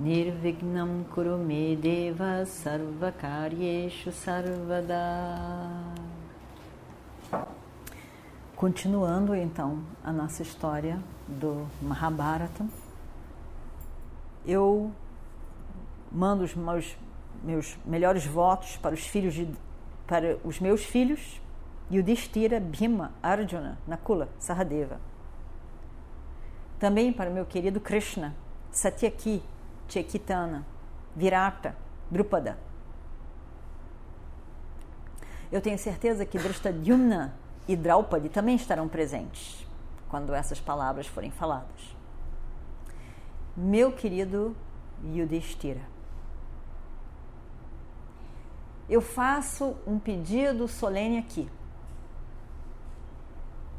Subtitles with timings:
[0.00, 4.96] Nirvignam Kurume Deva Sarvakaryeshu Sarvada
[8.56, 12.64] Continuando então a nossa história do Mahabharata,
[14.46, 14.90] eu
[16.10, 16.96] mando os meus,
[17.44, 19.50] meus melhores votos para os filhos de,
[20.06, 21.38] para os meus filhos
[21.92, 24.98] Yudhishthira, Bhima, Arjuna, Nakula, Sahadeva.
[26.78, 28.34] Também para o meu querido Krishna,
[28.70, 29.42] Satyaki,
[29.90, 30.64] Chaitanya,
[31.14, 31.76] Virata,
[32.10, 32.58] Drupada.
[35.50, 37.34] Eu tenho certeza que Drishtadyumna
[37.66, 39.66] e Draupadi também estarão presentes
[40.08, 41.96] quando essas palavras forem faladas.
[43.56, 44.56] Meu querido
[45.04, 45.82] Yudhishthira,
[48.88, 51.48] eu faço um pedido solene aqui.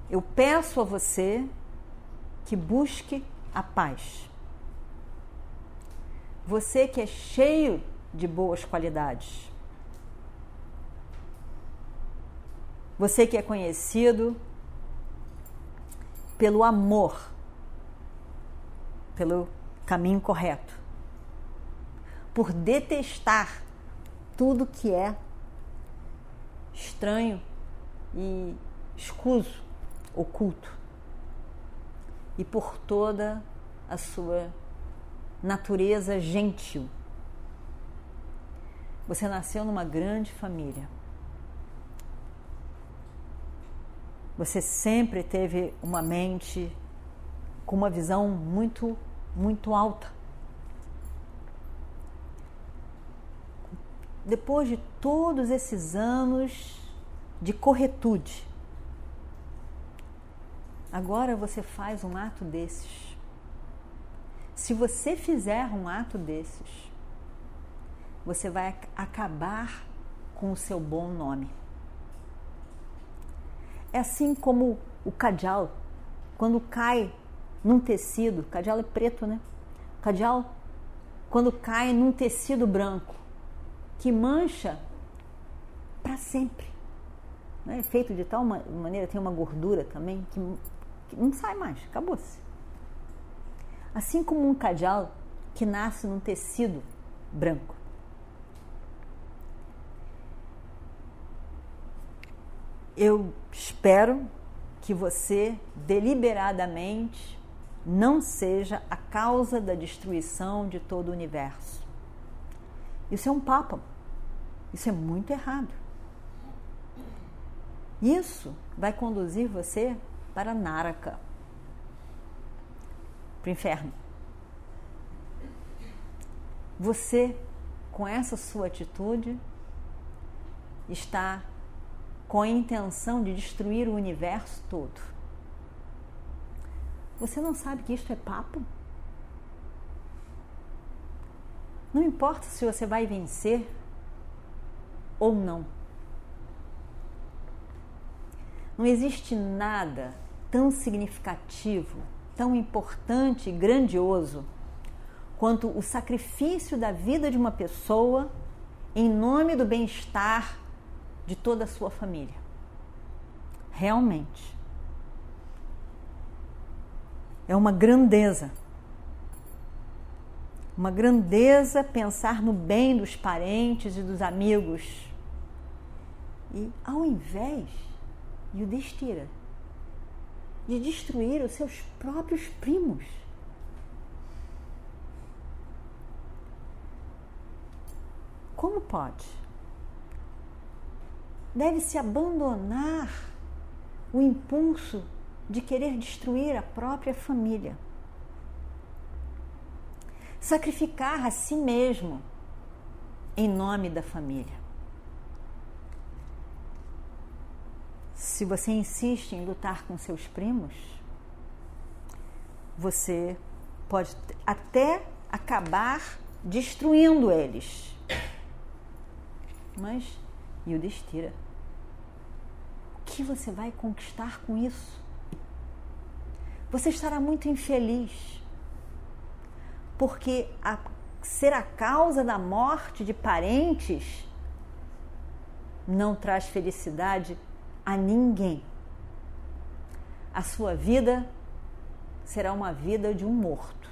[0.09, 1.47] Eu peço a você
[2.45, 4.30] que busque a paz.
[6.52, 7.81] Você que é cheio
[8.13, 9.49] de boas qualidades.
[12.99, 14.35] Você que é conhecido
[16.38, 17.31] pelo amor,
[19.16, 19.47] pelo
[19.85, 20.77] caminho correto,
[22.33, 23.63] por detestar
[24.35, 25.16] tudo que é
[26.73, 27.41] estranho
[28.13, 28.53] e
[28.97, 29.63] escuso,
[30.13, 30.69] oculto,
[32.38, 33.41] e por toda
[33.88, 34.52] a sua
[35.42, 36.88] natureza gentil.
[39.08, 40.88] Você nasceu numa grande família.
[44.38, 46.75] Você sempre teve uma mente
[47.66, 48.97] com uma visão muito,
[49.35, 50.12] muito alta.
[54.25, 56.80] Depois de todos esses anos
[57.41, 58.47] de corretude,
[60.91, 63.10] agora você faz um ato desses
[64.61, 66.91] se você fizer um ato desses,
[68.23, 69.83] você vai acabar
[70.35, 71.49] com o seu bom nome.
[73.91, 75.71] É assim como o cajal,
[76.38, 77.11] quando cai
[77.63, 79.39] num tecido, cajal é preto, né?
[80.00, 80.53] Cajal,
[81.31, 83.16] quando cai num tecido branco,
[83.97, 84.77] que mancha
[86.03, 86.67] para sempre.
[87.66, 87.81] Né?
[87.81, 90.39] Feito de tal maneira, tem uma gordura também que,
[91.09, 92.50] que não sai mais, acabou-se
[93.94, 95.12] assim como um cajal
[95.53, 96.81] que nasce num tecido
[97.31, 97.75] branco.
[102.96, 104.28] Eu espero
[104.81, 107.40] que você deliberadamente
[107.85, 111.85] não seja a causa da destruição de todo o universo.
[113.09, 113.80] Isso é um papo.
[114.74, 115.74] Isso é muito errado.
[118.01, 119.96] Isso vai conduzir você
[120.34, 121.19] para Naraka
[123.41, 123.91] para o inferno.
[126.79, 127.35] Você,
[127.91, 129.40] com essa sua atitude,
[130.90, 131.44] está
[132.28, 135.00] com a intenção de destruir o universo todo.
[137.19, 138.63] Você não sabe que isto é papo?
[141.94, 143.69] Não importa se você vai vencer
[145.19, 145.66] ou não.
[148.78, 150.16] Não existe nada
[150.50, 152.01] tão significativo
[152.36, 154.44] tão importante e grandioso
[155.38, 158.31] quanto o sacrifício da vida de uma pessoa
[158.96, 160.58] em nome do bem-estar
[161.25, 162.36] de toda a sua família.
[163.72, 164.56] Realmente.
[167.47, 168.52] É uma grandeza.
[170.78, 175.10] Uma grandeza pensar no bem dos parentes e dos amigos.
[176.54, 177.68] E ao invés,
[178.54, 179.27] de o destira
[180.68, 183.06] de destruir os seus próprios primos.
[188.56, 189.25] Como pode?
[191.54, 193.10] Deve-se abandonar
[194.13, 195.04] o impulso
[195.50, 197.78] de querer destruir a própria família.
[200.40, 202.22] Sacrificar a si mesmo
[203.36, 204.62] em nome da família.
[208.41, 210.73] Se você insiste em lutar com seus primos,
[212.75, 213.38] você
[213.88, 217.95] pode até acabar destruindo eles.
[219.77, 220.17] Mas
[220.65, 221.31] Yudhishthira,
[222.95, 224.99] o que você vai conquistar com isso?
[226.71, 228.41] Você estará muito infeliz,
[229.99, 230.79] porque a,
[231.21, 234.27] ser a causa da morte de parentes
[235.88, 237.38] não traz felicidade
[237.91, 238.63] a ninguém.
[240.33, 241.27] A sua vida
[242.23, 243.89] será uma vida de um morto,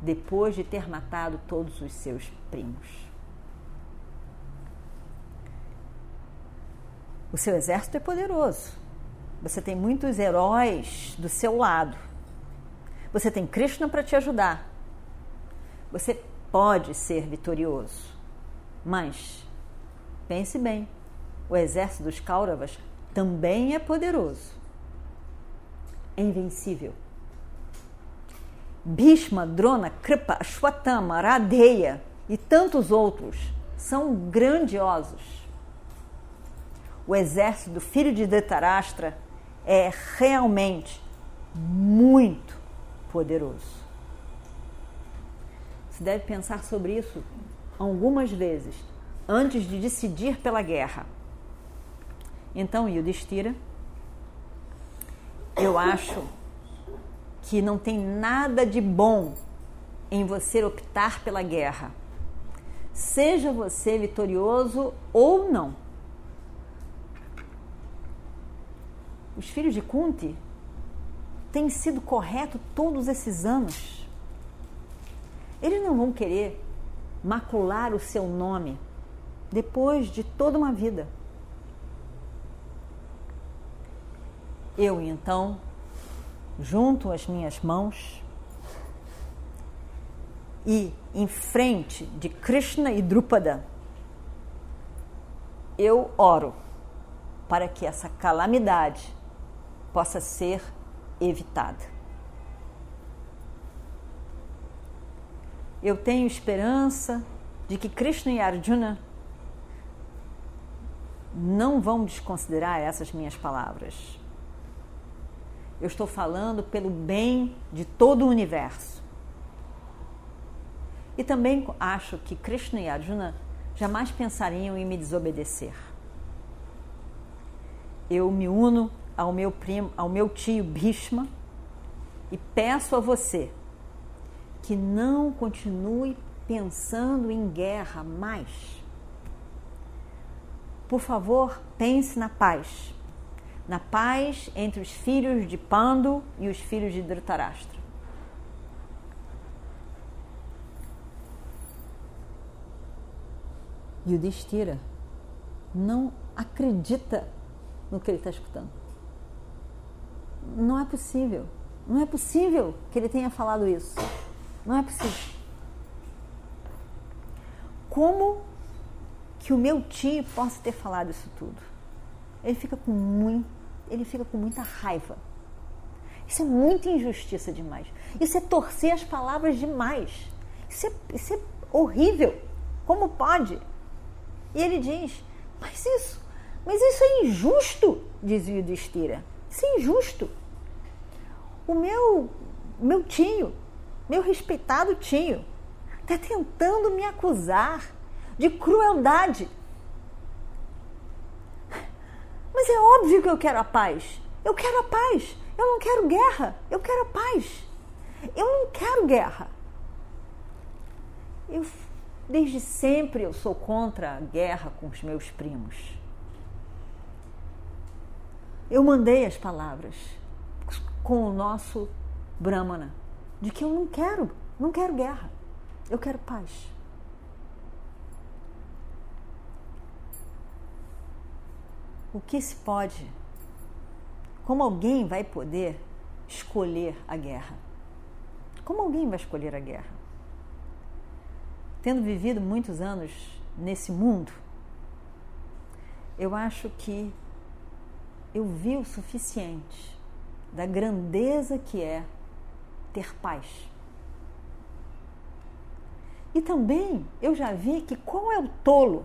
[0.00, 2.86] depois de ter matado todos os seus primos.
[7.32, 8.78] O seu exército é poderoso.
[9.42, 11.98] Você tem muitos heróis do seu lado.
[13.12, 14.68] Você tem Krishna para te ajudar.
[15.90, 16.14] Você
[16.52, 18.16] pode ser vitorioso.
[18.84, 19.44] Mas
[20.28, 20.88] pense bem,
[21.48, 22.78] o exército dos Kauravas
[23.14, 24.52] também é poderoso.
[26.16, 26.92] É invencível.
[28.84, 33.36] Bhishma, Drona, Kripa, Ashwatthama, Radeya e tantos outros
[33.76, 35.46] são grandiosos.
[37.06, 39.16] O exército do filho de Dhritarashtra
[39.64, 41.02] é realmente
[41.54, 42.56] muito
[43.10, 43.78] poderoso.
[45.90, 47.22] Você deve pensar sobre isso
[47.78, 48.74] algumas vezes
[49.28, 51.06] antes de decidir pela guerra.
[52.60, 53.54] Então, Yudhishthira,
[55.56, 56.24] eu acho
[57.42, 59.34] que não tem nada de bom
[60.10, 61.92] em você optar pela guerra.
[62.92, 65.76] Seja você vitorioso ou não.
[69.36, 70.34] Os filhos de Kunti
[71.52, 74.04] têm sido corretos todos esses anos.
[75.62, 76.60] Eles não vão querer
[77.22, 78.76] macular o seu nome
[79.48, 81.06] depois de toda uma vida.
[84.78, 85.58] Eu então
[86.60, 88.22] junto as minhas mãos
[90.64, 93.64] e em frente de Krishna e Drupada,
[95.78, 96.54] eu oro
[97.48, 99.14] para que essa calamidade
[99.92, 100.62] possa ser
[101.20, 101.84] evitada.
[105.82, 107.24] Eu tenho esperança
[107.68, 108.98] de que Krishna e Arjuna
[111.34, 114.17] não vão desconsiderar essas minhas palavras
[115.80, 119.02] eu estou falando pelo bem de todo o universo.
[121.16, 123.34] E também acho que Krishna e Arjuna
[123.74, 125.74] jamais pensariam em me desobedecer.
[128.10, 131.26] Eu me uno ao meu primo, ao meu tio Bhishma
[132.30, 133.50] e peço a você
[134.62, 136.16] que não continue
[136.46, 138.48] pensando em guerra mais.
[140.88, 142.94] Por favor, pense na paz
[143.68, 147.78] na paz entre os filhos de Pando e os filhos de Dhritarashtra.
[154.06, 154.78] Yudhishthira
[155.74, 157.28] não acredita
[157.90, 158.70] no que ele está escutando.
[160.56, 161.44] Não é possível.
[161.86, 163.96] Não é possível que ele tenha falado isso.
[164.64, 165.38] Não é possível.
[167.90, 168.40] Como
[169.40, 171.60] que o meu tio possa ter falado isso tudo?
[172.42, 173.57] Ele fica com muito
[173.90, 175.16] ele fica com muita raiva.
[176.26, 177.86] Isso é muita injustiça demais.
[178.20, 180.28] Isso é torcer as palavras demais.
[180.68, 181.40] Isso é, isso é
[181.72, 182.38] horrível.
[182.86, 183.58] Como pode?
[184.54, 185.24] E ele diz:
[185.60, 186.20] Mas isso,
[186.66, 189.24] mas isso é injusto, diz o Yudhishthira.
[189.50, 190.30] Isso é injusto.
[191.66, 192.28] O meu,
[192.78, 193.52] meu tio,
[194.08, 195.44] meu respeitado tio,
[196.02, 197.94] está tentando me acusar
[198.38, 199.48] de crueldade
[202.68, 204.20] é óbvio que eu quero a paz.
[204.44, 205.36] Eu quero a paz.
[205.56, 206.56] Eu não quero guerra.
[206.70, 207.64] Eu quero a paz.
[208.36, 209.48] Eu não quero guerra.
[211.48, 211.64] Eu,
[212.28, 215.76] desde sempre eu sou contra a guerra com os meus primos.
[218.70, 219.94] Eu mandei as palavras
[221.02, 221.88] com o nosso
[222.38, 222.92] Brahmana
[223.40, 225.30] de que eu não quero, não quero guerra.
[225.88, 226.50] Eu quero paz.
[232.12, 233.06] O que se pode,
[234.44, 235.78] como alguém vai poder
[236.26, 237.56] escolher a guerra?
[238.64, 239.90] Como alguém vai escolher a guerra?
[241.82, 243.12] Tendo vivido muitos anos
[243.56, 244.32] nesse mundo,
[246.18, 247.12] eu acho que
[248.34, 249.96] eu vi o suficiente
[250.52, 252.04] da grandeza que é
[252.92, 253.46] ter paz.
[256.34, 259.04] E também eu já vi que qual é o tolo?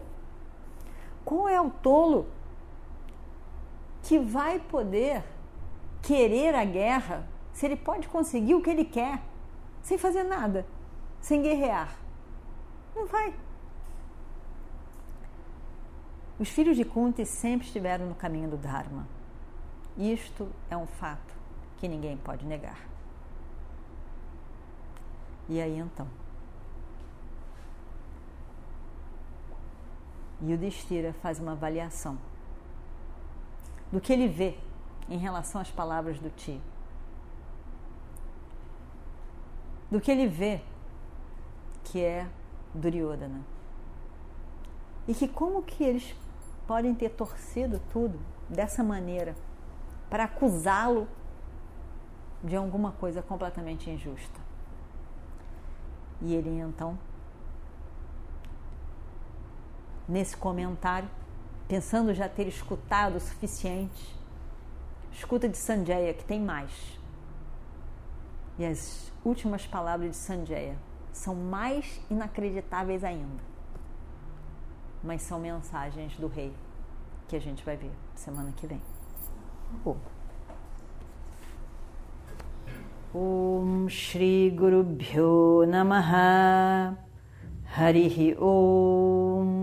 [1.24, 2.28] Qual é o tolo
[4.04, 5.24] que vai poder
[6.02, 9.22] querer a guerra se ele pode conseguir o que ele quer
[9.82, 10.66] sem fazer nada,
[11.22, 11.96] sem guerrear?
[12.96, 13.34] Não vai.
[16.38, 19.08] Os filhos de Kunti sempre estiveram no caminho do Dharma.
[19.98, 21.34] Isto é um fato
[21.78, 22.80] que ninguém pode negar.
[25.48, 26.08] E aí então?
[30.42, 32.18] E o Destira faz uma avaliação
[33.94, 34.58] do que ele vê
[35.08, 36.60] em relação às palavras do tio.
[39.92, 40.64] Do que ele vê
[41.84, 42.28] que é
[42.74, 43.42] Duryodhana.
[45.08, 46.16] E que como que eles
[46.66, 48.20] podem ter torcido tudo
[48.50, 49.36] dessa maneira
[50.10, 51.08] para acusá-lo
[52.44, 54.42] de alguma coisa completamente injusta.
[56.20, 56.98] E ele então,
[60.10, 61.08] nesse comentário,
[61.68, 64.16] pensando já ter escutado o suficiente,
[65.12, 67.00] escuta de Sanjaya, que tem mais.
[68.58, 70.76] E as últimas palavras de Sanjaya
[71.12, 73.42] são mais inacreditáveis ainda.
[75.04, 76.54] Mas são mensagens do rei
[77.28, 78.82] que a gente vai ver semana que vem.
[79.86, 79.96] Oh.
[83.16, 86.98] Om Shri Guru Bhyo Namaha
[87.76, 89.63] Harihi Om